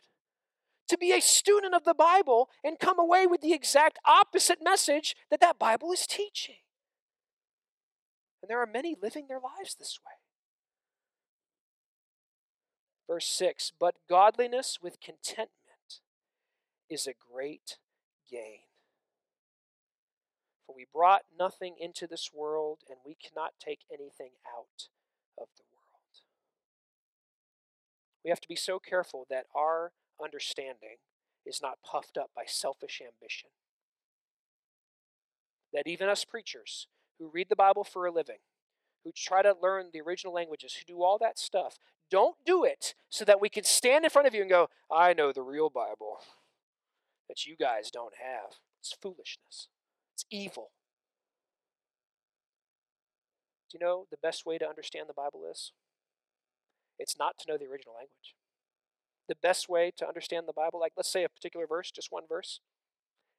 [0.88, 5.16] to be a student of the Bible and come away with the exact opposite message
[5.30, 6.58] that that Bible is teaching.
[8.42, 10.27] And there are many living their lives this way.
[13.08, 16.02] Verse 6 But godliness with contentment
[16.90, 17.78] is a great
[18.30, 18.62] gain.
[20.66, 24.90] For we brought nothing into this world, and we cannot take anything out
[25.38, 26.22] of the world.
[28.24, 30.98] We have to be so careful that our understanding
[31.46, 33.50] is not puffed up by selfish ambition.
[35.74, 38.40] That even us preachers who read the Bible for a living,
[39.06, 42.96] who try to learn the original languages, who do all that stuff, don't do it
[43.10, 45.70] so that we can stand in front of you and go, I know the real
[45.70, 46.20] Bible
[47.28, 48.58] that you guys don't have.
[48.80, 49.68] It's foolishness.
[50.14, 50.72] It's evil.
[53.70, 55.74] Do you know the best way to understand the Bible is?
[56.98, 58.36] It's not to know the original language.
[59.28, 62.24] The best way to understand the Bible, like let's say a particular verse, just one
[62.28, 62.62] verse,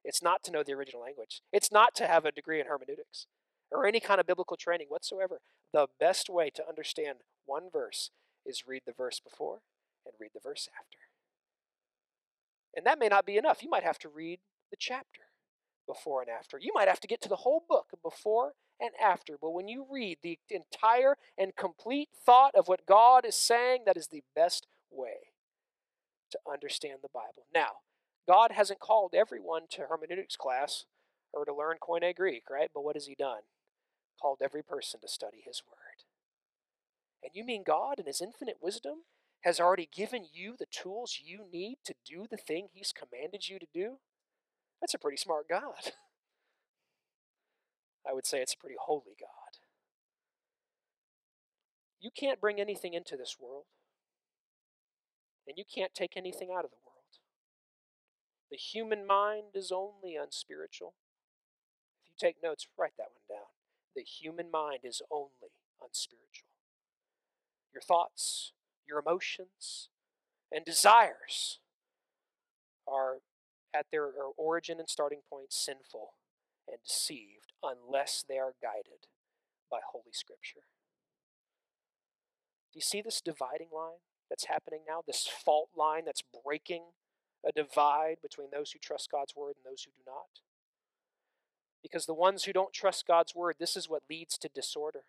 [0.05, 1.41] it's not to know the original language.
[1.51, 3.25] It's not to have a degree in hermeneutics
[3.71, 5.41] or any kind of biblical training whatsoever.
[5.73, 8.11] The best way to understand one verse
[8.49, 9.59] is read the verse before
[10.05, 10.97] and read the verse after.
[12.75, 13.63] And that may not be enough.
[13.63, 14.39] You might have to read
[14.71, 15.21] the chapter
[15.87, 16.57] before and after.
[16.59, 19.37] You might have to get to the whole book before and after.
[19.39, 23.97] But when you read the entire and complete thought of what God is saying, that
[23.97, 25.33] is the best way
[26.31, 27.45] to understand the Bible.
[27.53, 27.81] Now,
[28.27, 30.85] God hasn't called everyone to hermeneutics class
[31.33, 32.69] or to learn Koine Greek, right?
[32.73, 33.41] But what has He done?
[34.21, 35.88] Called every person to study His Word.
[37.23, 39.03] And you mean God, in His infinite wisdom,
[39.41, 43.59] has already given you the tools you need to do the thing He's commanded you
[43.59, 43.97] to do?
[44.81, 45.93] That's a pretty smart God.
[48.09, 49.59] I would say it's a pretty holy God.
[51.99, 53.65] You can't bring anything into this world,
[55.45, 56.89] and you can't take anything out of the world.
[58.49, 60.93] The human mind is only unspiritual.
[62.01, 63.47] If you take notes, write that one down.
[63.95, 65.51] The human mind is only
[65.83, 66.48] unspiritual.
[67.73, 68.53] Your thoughts,
[68.87, 69.89] your emotions,
[70.51, 71.59] and desires
[72.87, 73.17] are
[73.73, 76.13] at their origin and starting point sinful
[76.67, 79.07] and deceived unless they are guided
[79.69, 80.61] by Holy Scripture.
[82.73, 85.01] Do you see this dividing line that's happening now?
[85.05, 86.83] This fault line that's breaking
[87.45, 90.41] a divide between those who trust God's word and those who do not?
[91.81, 95.03] Because the ones who don't trust God's word, this is what leads to disorder.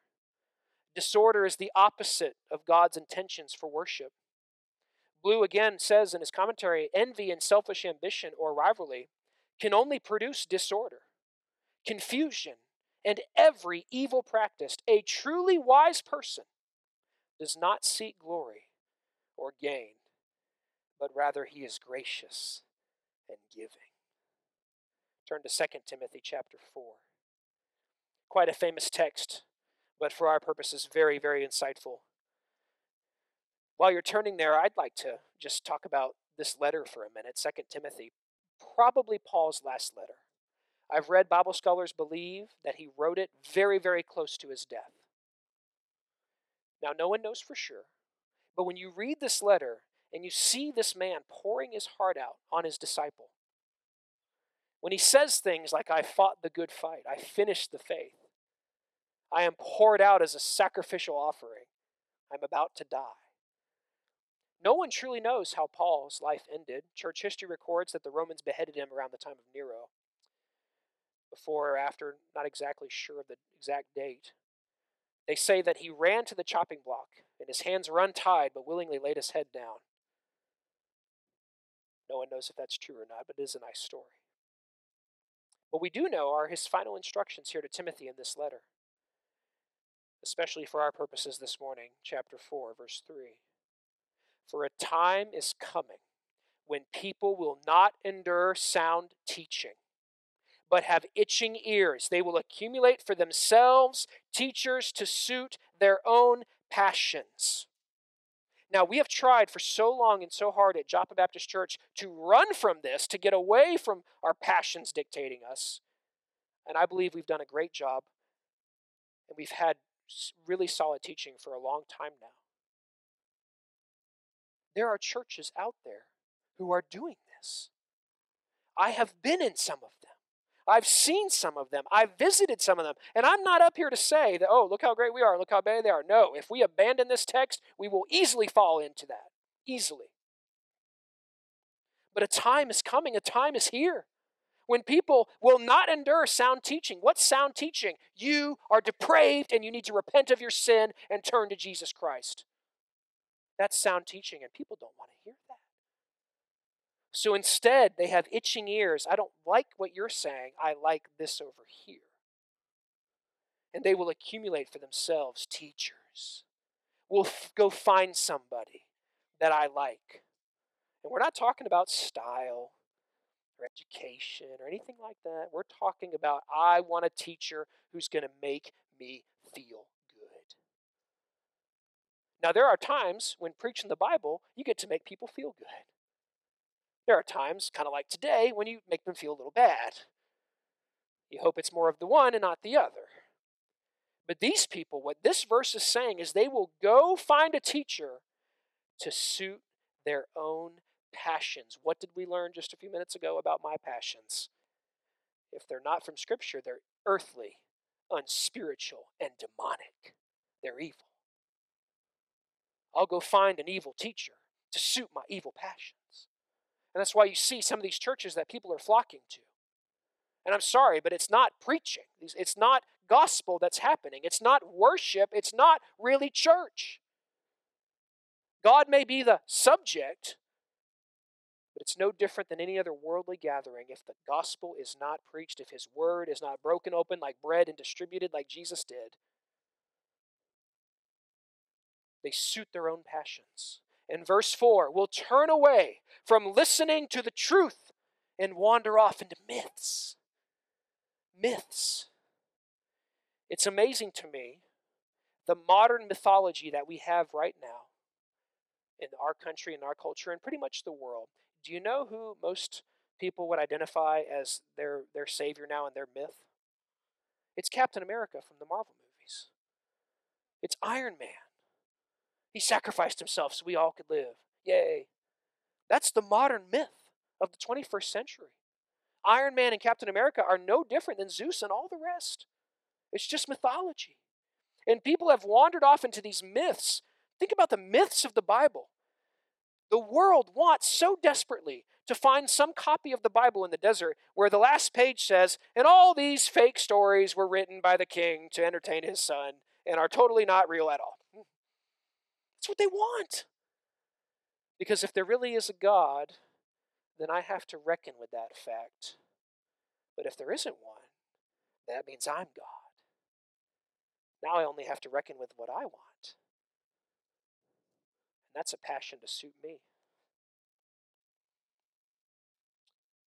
[0.94, 4.12] Disorder is the opposite of God's intentions for worship.
[5.22, 9.08] Blue again says in his commentary envy and selfish ambition or rivalry
[9.60, 11.02] can only produce disorder,
[11.86, 12.54] confusion,
[13.04, 14.76] and every evil practice.
[14.88, 16.44] A truly wise person
[17.38, 18.68] does not seek glory
[19.36, 19.94] or gain,
[20.98, 22.62] but rather he is gracious
[23.28, 23.92] and giving.
[25.28, 26.94] Turn to 2 Timothy chapter 4.
[28.28, 29.42] quite a famous text,
[30.00, 31.98] but for our purposes, very, very insightful.
[33.76, 37.38] While you're turning there, I'd like to just talk about this letter for a minute,
[37.40, 38.12] 2 Timothy,
[38.74, 40.14] probably Paul's last letter.
[40.92, 44.92] I've read Bible scholars believe that he wrote it very, very close to his death.
[46.82, 47.84] Now, no one knows for sure,
[48.56, 49.82] but when you read this letter
[50.12, 53.30] and you see this man pouring his heart out on his disciple,
[54.80, 58.12] when he says things like, I fought the good fight, I finished the faith,
[59.32, 61.64] I am poured out as a sacrificial offering,
[62.32, 63.20] I'm about to die.
[64.62, 66.82] No one truly knows how Paul's life ended.
[66.94, 69.88] Church history records that the Romans beheaded him around the time of Nero.
[71.30, 74.32] Before or after, not exactly sure of the exact date.
[75.26, 78.66] They say that he ran to the chopping block and his hands were untied but
[78.66, 79.78] willingly laid his head down.
[82.10, 84.12] No one knows if that's true or not, but it is a nice story.
[85.70, 88.62] What we do know are his final instructions here to Timothy in this letter,
[90.22, 93.16] especially for our purposes this morning, chapter 4, verse 3.
[94.48, 95.98] For a time is coming
[96.66, 99.74] when people will not endure sound teaching,
[100.70, 102.08] but have itching ears.
[102.10, 107.66] They will accumulate for themselves teachers to suit their own passions.
[108.72, 112.08] Now, we have tried for so long and so hard at Joppa Baptist Church to
[112.08, 115.80] run from this, to get away from our passions dictating us.
[116.68, 118.04] And I believe we've done a great job.
[119.28, 119.76] And we've had
[120.46, 122.28] really solid teaching for a long time now.
[124.74, 126.04] There are churches out there
[126.58, 127.70] who are doing this.
[128.78, 130.10] I have been in some of them.
[130.68, 131.84] I've seen some of them.
[131.90, 132.94] I've visited some of them.
[133.14, 135.50] And I'm not up here to say that, oh, look how great we are, look
[135.50, 136.04] how bad they are.
[136.08, 139.30] No, if we abandon this text, we will easily fall into that.
[139.66, 140.06] Easily.
[142.14, 144.06] But a time is coming, a time is here
[144.70, 146.98] when people will not endure sound teaching.
[147.00, 147.96] What's sound teaching?
[148.14, 151.92] You are depraved and you need to repent of your sin and turn to Jesus
[151.92, 152.44] Christ.
[153.58, 155.56] That's sound teaching, and people don't want to hear that.
[157.10, 159.08] So instead, they have itching ears.
[159.10, 160.52] I don't like what you're saying.
[160.62, 162.06] I like this over here.
[163.74, 166.44] And they will accumulate for themselves teachers.
[167.08, 168.86] We'll f- go find somebody
[169.40, 170.22] that I like.
[171.02, 172.70] And we're not talking about style
[173.60, 175.46] or education or anything like that.
[175.52, 180.54] We're talking about I want a teacher who's going to make me feel good.
[182.42, 185.66] Now, there are times when preaching the Bible, you get to make people feel good.
[187.06, 189.94] There are times, kind of like today, when you make them feel a little bad.
[191.28, 193.08] You hope it's more of the one and not the other.
[194.26, 198.20] But these people, what this verse is saying is they will go find a teacher
[199.00, 199.60] to suit
[200.06, 200.72] their own
[201.12, 201.78] passions.
[201.82, 204.48] What did we learn just a few minutes ago about my passions?
[205.52, 207.56] If they're not from Scripture, they're earthly,
[208.10, 210.14] unspiritual, and demonic.
[210.62, 211.06] They're evil.
[212.94, 214.32] I'll go find an evil teacher
[214.72, 216.28] to suit my evil passions.
[216.94, 219.40] And that's why you see some of these churches that people are flocking to.
[220.44, 222.04] And I'm sorry, but it's not preaching.
[222.20, 224.20] It's not gospel that's happening.
[224.24, 225.30] It's not worship.
[225.32, 227.00] It's not really church.
[228.64, 230.36] God may be the subject,
[231.80, 235.60] but it's no different than any other worldly gathering if the gospel is not preached,
[235.60, 239.16] if his word is not broken open like bread and distributed like Jesus did.
[242.22, 247.30] They suit their own passions in verse 4 will turn away from listening to the
[247.30, 247.92] truth
[248.38, 250.16] and wander off into myths.
[251.40, 252.06] Myths.
[253.48, 254.58] It's amazing to me
[255.46, 257.88] the modern mythology that we have right now
[258.98, 261.28] in our country, in our culture, and pretty much the world.
[261.64, 262.82] Do you know who most
[263.18, 266.42] people would identify as their, their savior now and their myth?
[267.56, 269.48] It's Captain America from the Marvel movies.
[270.62, 271.28] It's Iron Man.
[272.52, 274.34] He sacrificed himself so we all could live.
[274.64, 275.06] Yay.
[275.88, 277.04] That's the modern myth
[277.40, 278.48] of the 21st century.
[279.24, 282.46] Iron Man and Captain America are no different than Zeus and all the rest.
[283.12, 284.16] It's just mythology.
[284.86, 287.02] And people have wandered off into these myths.
[287.38, 288.88] Think about the myths of the Bible.
[289.90, 294.16] The world wants so desperately to find some copy of the Bible in the desert
[294.34, 298.48] where the last page says, and all these fake stories were written by the king
[298.52, 299.54] to entertain his son
[299.86, 301.18] and are totally not real at all.
[301.34, 301.42] Hmm.
[302.56, 303.44] That's what they want.
[304.78, 306.32] Because if there really is a God,
[307.18, 309.16] then I have to reckon with that fact.
[310.16, 311.02] But if there isn't one,
[311.86, 312.90] that means I'm God.
[314.42, 316.09] Now I only have to reckon with what I want.
[318.52, 319.76] And that's a passion to suit me.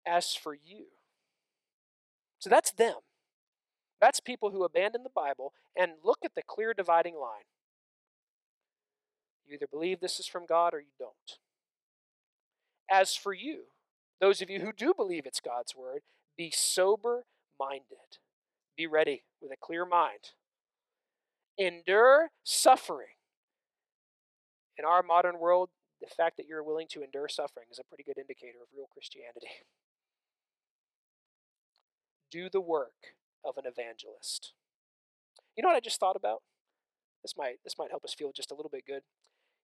[0.06, 0.86] As for you,
[2.38, 2.96] so that's them.
[4.02, 7.46] That's people who abandon the Bible and look at the clear dividing line.
[9.46, 11.38] You either believe this is from God or you don't.
[12.90, 13.62] As for you,
[14.20, 16.02] those of you who do believe it's God's word,
[16.36, 17.24] be sober
[17.58, 18.18] minded.
[18.76, 20.32] Be ready with a clear mind.
[21.56, 23.16] Endure suffering.
[24.78, 25.70] In our modern world,
[26.00, 28.88] the fact that you're willing to endure suffering is a pretty good indicator of real
[28.92, 29.48] Christianity.
[32.30, 33.14] Do the work
[33.44, 34.52] of an evangelist.
[35.56, 36.42] You know what I just thought about?
[37.22, 39.02] This might this might help us feel just a little bit good.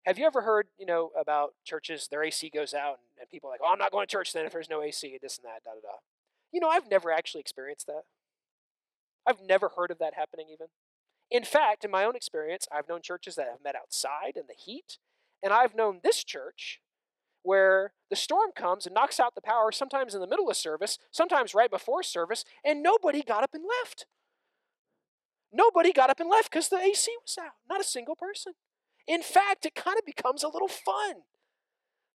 [0.06, 3.50] Have you ever heard, you know, about churches, their AC goes out and, and people
[3.50, 5.44] are like, oh, I'm not going to church then if there's no AC, this and
[5.44, 5.96] that, da da da.
[6.52, 8.04] You know, I've never actually experienced that.
[9.26, 10.68] I've never heard of that happening even.
[11.30, 14.54] In fact, in my own experience, I've known churches that have met outside in the
[14.56, 14.98] heat,
[15.42, 16.80] and I've known this church
[17.42, 20.98] where the storm comes and knocks out the power, sometimes in the middle of service,
[21.10, 24.06] sometimes right before service, and nobody got up and left.
[25.52, 27.52] Nobody got up and left because the AC was out.
[27.68, 28.52] Not a single person.
[29.06, 31.22] In fact, it kind of becomes a little fun.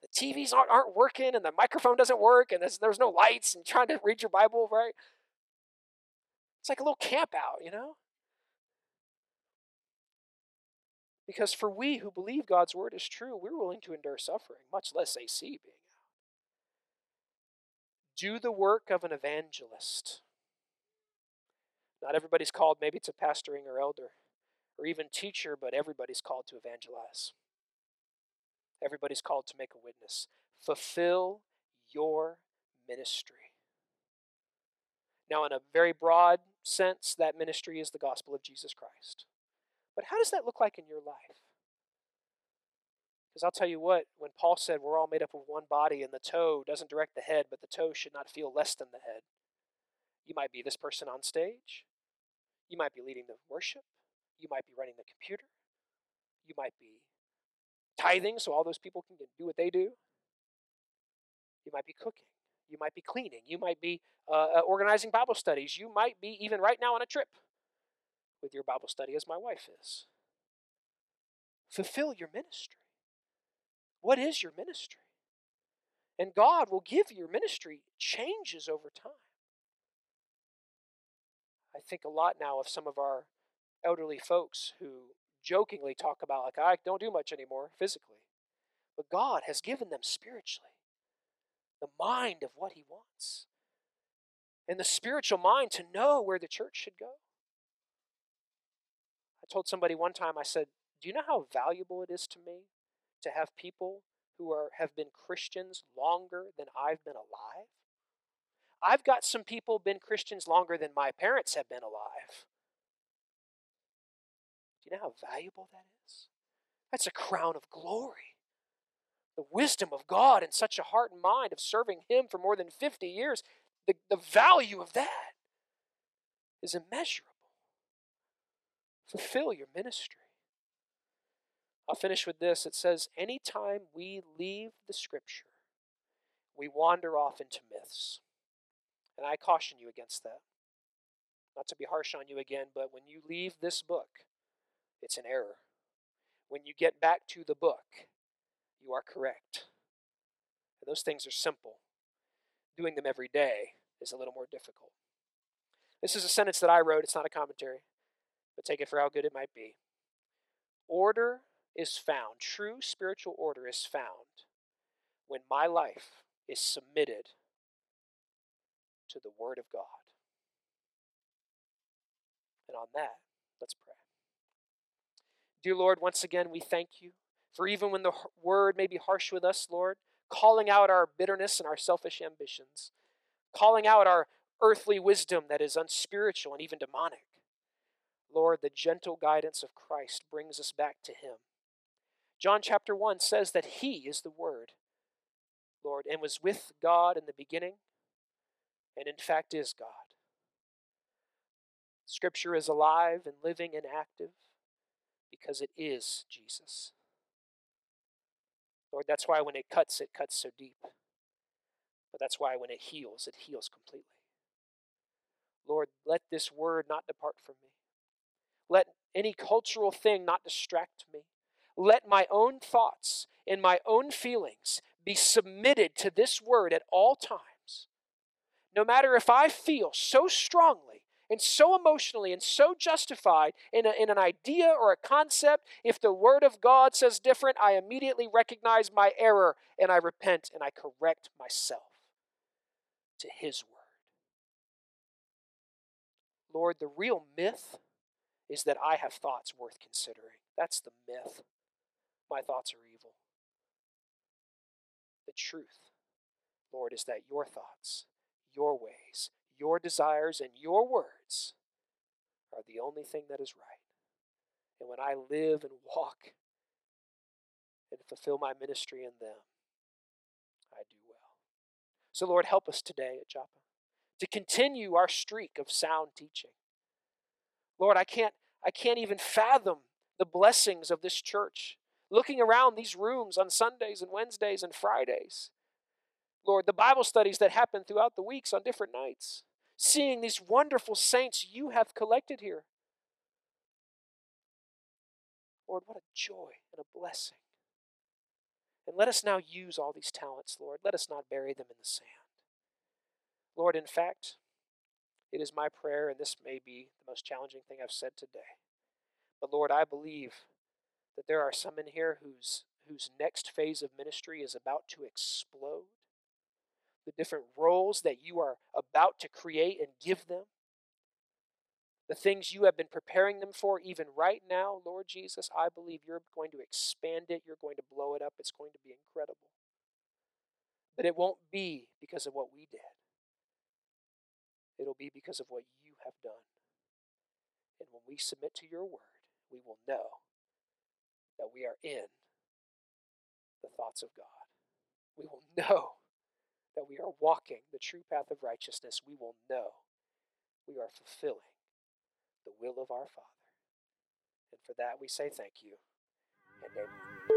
[0.01, 3.55] The TVs aren't, aren't working and the microphone doesn't work and there's, there's no lights
[3.55, 4.93] and trying to read your Bible, right?
[6.61, 7.95] It's like a little camp out, you know?
[11.28, 14.91] Because for we who believe God's word is true, we're willing to endure suffering, much
[14.93, 15.95] less AC being out.
[18.15, 20.21] Do the work of an evangelist.
[22.01, 24.11] Not everybody's called maybe to pastoring or elder
[24.78, 27.34] or even teacher, but everybody's called to evangelize.
[28.84, 30.28] Everybody's called to make a witness.
[30.63, 31.41] Fulfill
[31.89, 32.38] your
[32.88, 33.51] ministry.
[35.30, 39.26] Now, in a very broad sense, that ministry is the gospel of Jesus Christ.
[39.95, 41.39] But how does that look like in your life?
[43.29, 46.01] Because I'll tell you what, when Paul said we're all made up of one body
[46.01, 48.87] and the toe doesn't direct the head, but the toe should not feel less than
[48.91, 49.23] the head,
[50.25, 51.83] you might be this person on stage.
[52.69, 53.81] You might be leading the worship.
[54.39, 55.43] You might be running the computer.
[56.47, 57.01] You might be
[57.97, 59.91] tithing so all those people can do what they do.
[61.65, 62.27] You might be cooking.
[62.69, 63.41] You might be cleaning.
[63.45, 65.77] You might be uh, uh, organizing Bible studies.
[65.77, 67.27] You might be even right now on a trip
[68.41, 70.05] with your Bible study, as my wife is.
[71.69, 72.77] Fulfill your ministry.
[74.01, 74.99] What is your ministry?
[76.17, 79.11] And God will give your ministry changes over time.
[81.75, 83.25] I think a lot now of some of our
[83.86, 88.15] elderly folks who jokingly talk about, like, I don't do much anymore physically.
[88.95, 90.71] But God has given them spiritually
[91.81, 93.47] the mind of what He wants
[94.67, 97.11] and the spiritual mind to know where the church should go.
[99.45, 100.67] I told somebody one time, I said,
[101.01, 102.63] Do you know how valuable it is to me
[103.21, 104.01] to have people
[104.37, 107.67] who are, have been Christians longer than I've been alive?
[108.81, 112.45] I've got some people been Christians longer than my parents have been alive.
[114.81, 116.27] Do you know how valuable that is?
[116.91, 118.35] That's a crown of glory.
[119.37, 122.55] The wisdom of God and such a heart and mind of serving Him for more
[122.55, 123.43] than 50 years,
[123.87, 125.33] the, the value of that
[126.63, 127.34] is immeasurable.
[129.09, 130.17] Fulfill your ministry.
[131.87, 132.65] I'll finish with this.
[132.65, 135.45] It says, Anytime we leave the Scripture,
[136.57, 138.19] we wander off into myths.
[139.17, 140.39] And I caution you against that.
[141.55, 144.09] Not to be harsh on you again, but when you leave this book,
[145.01, 145.57] it's an error.
[146.49, 147.85] When you get back to the book,
[148.83, 149.65] you are correct.
[150.81, 151.77] And those things are simple.
[152.77, 154.91] Doing them every day is a little more difficult.
[156.01, 157.79] This is a sentence that I wrote, it's not a commentary,
[158.55, 159.75] but take it for how good it might be.
[160.87, 161.41] Order
[161.75, 164.45] is found, true spiritual order is found
[165.27, 167.29] when my life is submitted
[169.09, 169.83] to the Word of God.
[172.67, 173.17] And on that,
[173.59, 173.93] let's pray.
[175.63, 177.11] Dear Lord, once again, we thank you
[177.55, 178.11] for even when the
[178.43, 179.97] word may be harsh with us, Lord,
[180.29, 182.91] calling out our bitterness and our selfish ambitions,
[183.55, 184.27] calling out our
[184.61, 187.23] earthly wisdom that is unspiritual and even demonic.
[188.34, 191.36] Lord, the gentle guidance of Christ brings us back to Him.
[192.39, 194.71] John chapter 1 says that He is the Word,
[195.84, 197.73] Lord, and was with God in the beginning,
[198.97, 199.88] and in fact is God.
[202.05, 204.32] Scripture is alive and living and active
[205.32, 206.91] because it is Jesus.
[208.91, 210.78] Lord, that's why when it cuts, it cuts so deep.
[212.11, 214.07] But that's why when it heals, it heals completely.
[215.67, 217.69] Lord, let this word not depart from me.
[218.70, 221.22] Let any cultural thing not distract me.
[221.78, 227.16] Let my own thoughts and my own feelings be submitted to this word at all
[227.16, 227.88] times.
[228.76, 233.93] No matter if I feel so strongly and so emotionally and so justified in, a,
[233.99, 238.28] in an idea or a concept, if the Word of God says different, I immediately
[238.32, 241.93] recognize my error and I repent and I correct myself
[243.20, 243.76] to His Word.
[246.53, 247.78] Lord, the real myth
[248.49, 250.39] is that I have thoughts worth considering.
[250.57, 251.41] That's the myth.
[252.29, 253.11] My thoughts are evil.
[255.25, 255.91] The truth,
[256.73, 258.05] Lord, is that your thoughts,
[258.53, 261.53] your ways, your desires, and your words
[262.53, 263.79] are the only thing that is right.
[264.79, 266.33] And when I live and walk
[267.91, 269.37] and fulfill my ministry in them,
[270.73, 271.15] I do well.
[272.11, 273.47] So, Lord, help us today at Joppa
[274.19, 276.51] to continue our streak of sound teaching.
[277.80, 278.34] Lord, I can't,
[278.65, 279.78] I can't even fathom
[280.17, 281.78] the blessings of this church.
[282.11, 285.49] Looking around these rooms on Sundays and Wednesdays and Fridays.
[286.47, 289.43] Lord, the Bible studies that happen throughout the weeks on different nights.
[289.78, 292.63] Seeing these wonderful saints you have collected here.
[295.67, 297.38] Lord, what a joy and a blessing.
[298.88, 300.80] And let us now use all these talents, Lord.
[300.86, 302.09] Let us not bury them in the sand.
[303.57, 304.36] Lord, in fact,
[305.32, 308.57] it is my prayer, and this may be the most challenging thing I've said today.
[309.41, 310.34] But Lord, I believe
[311.17, 315.05] that there are some in here whose, whose next phase of ministry is about to
[315.05, 315.86] explode.
[317.05, 320.43] The different roles that you are about to create and give them.
[322.07, 326.01] The things you have been preparing them for, even right now, Lord Jesus, I believe
[326.07, 327.43] you're going to expand it.
[327.45, 328.34] You're going to blow it up.
[328.39, 329.49] It's going to be incredible.
[330.95, 332.82] But it won't be because of what we did.
[334.80, 336.43] It'll be because of what you have done.
[337.80, 339.15] And when we submit to your word,
[339.51, 340.21] we will know
[341.39, 342.07] that we are in
[343.63, 344.47] the thoughts of God.
[345.17, 345.99] We will know
[346.76, 349.01] that we are walking the true path of righteousness.
[349.07, 349.84] We will know
[350.67, 351.55] we are fulfilling
[352.45, 353.36] the will of our Father.
[354.51, 355.76] And for that we say thank you
[356.63, 357.34] and amen.